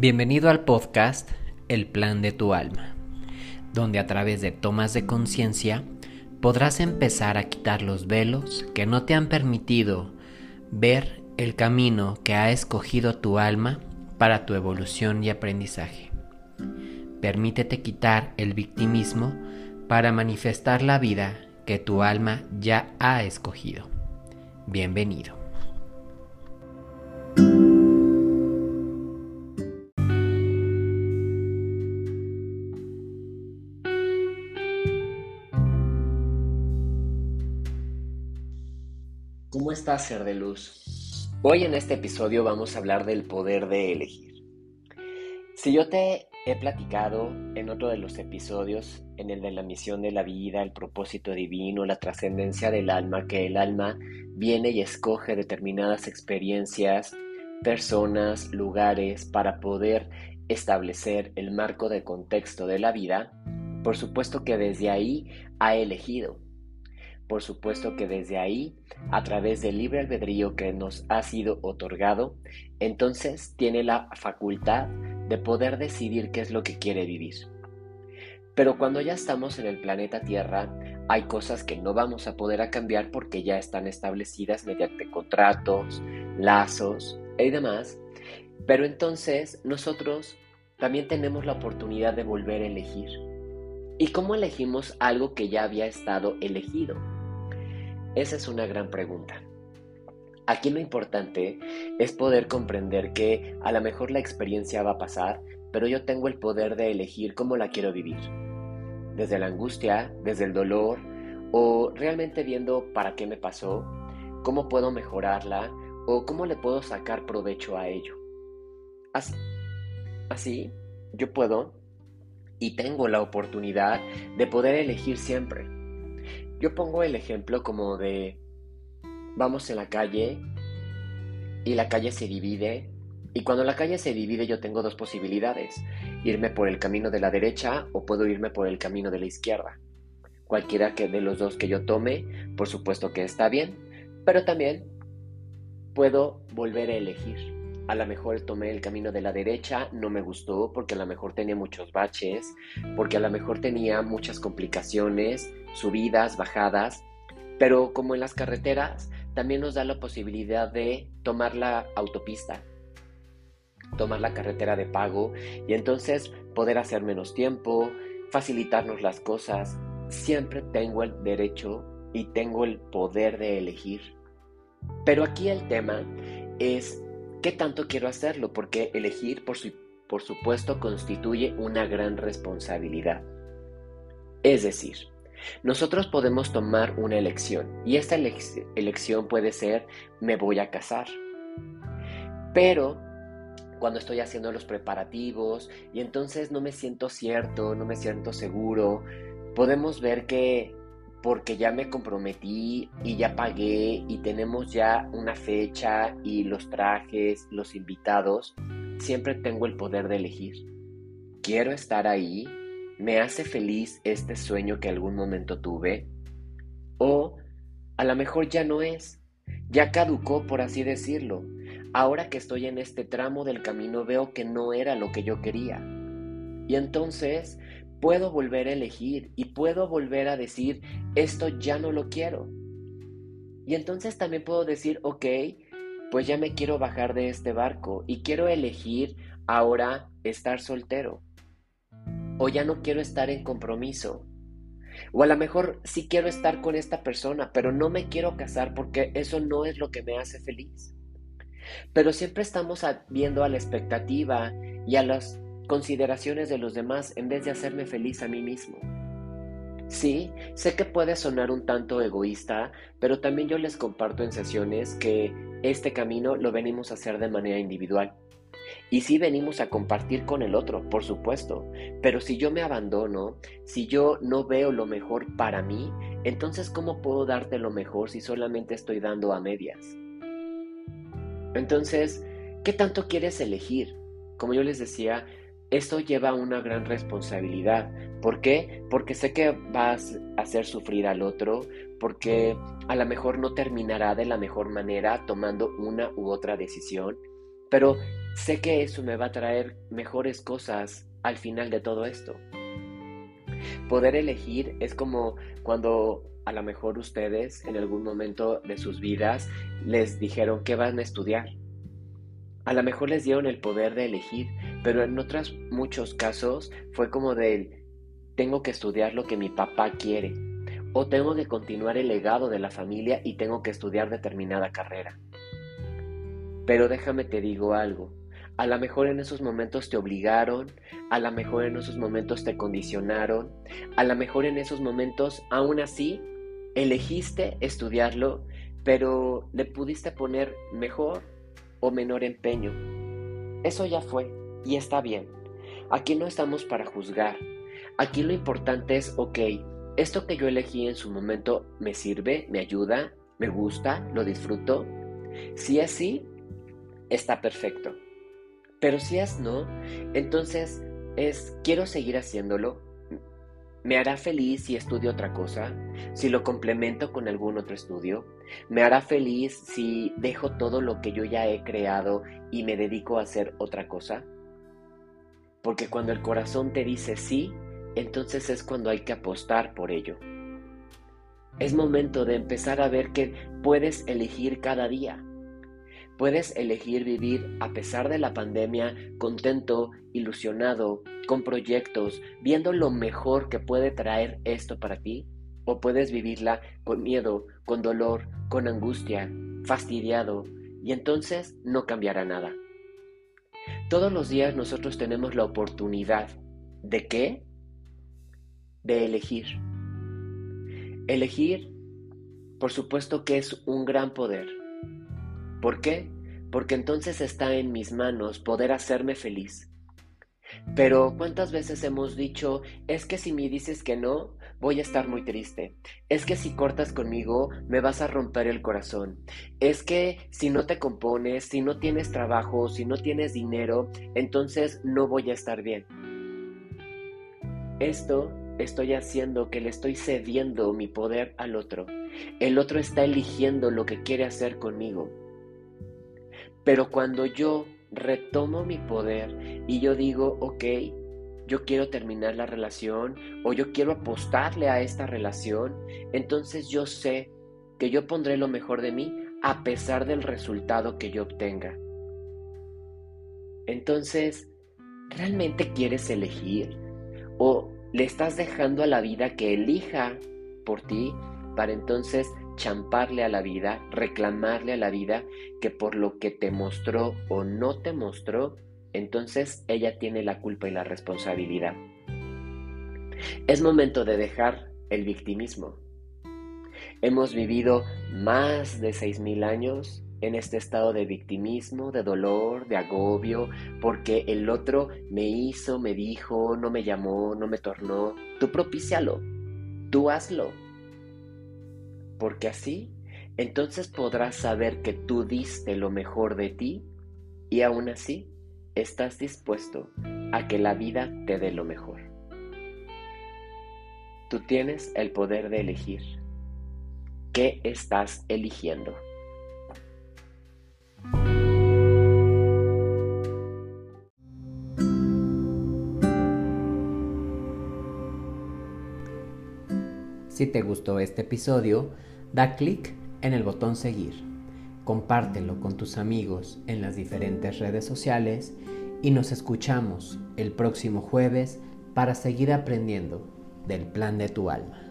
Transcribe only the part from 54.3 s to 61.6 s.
viene y escoge determinadas experiencias, personas, lugares para poder establecer el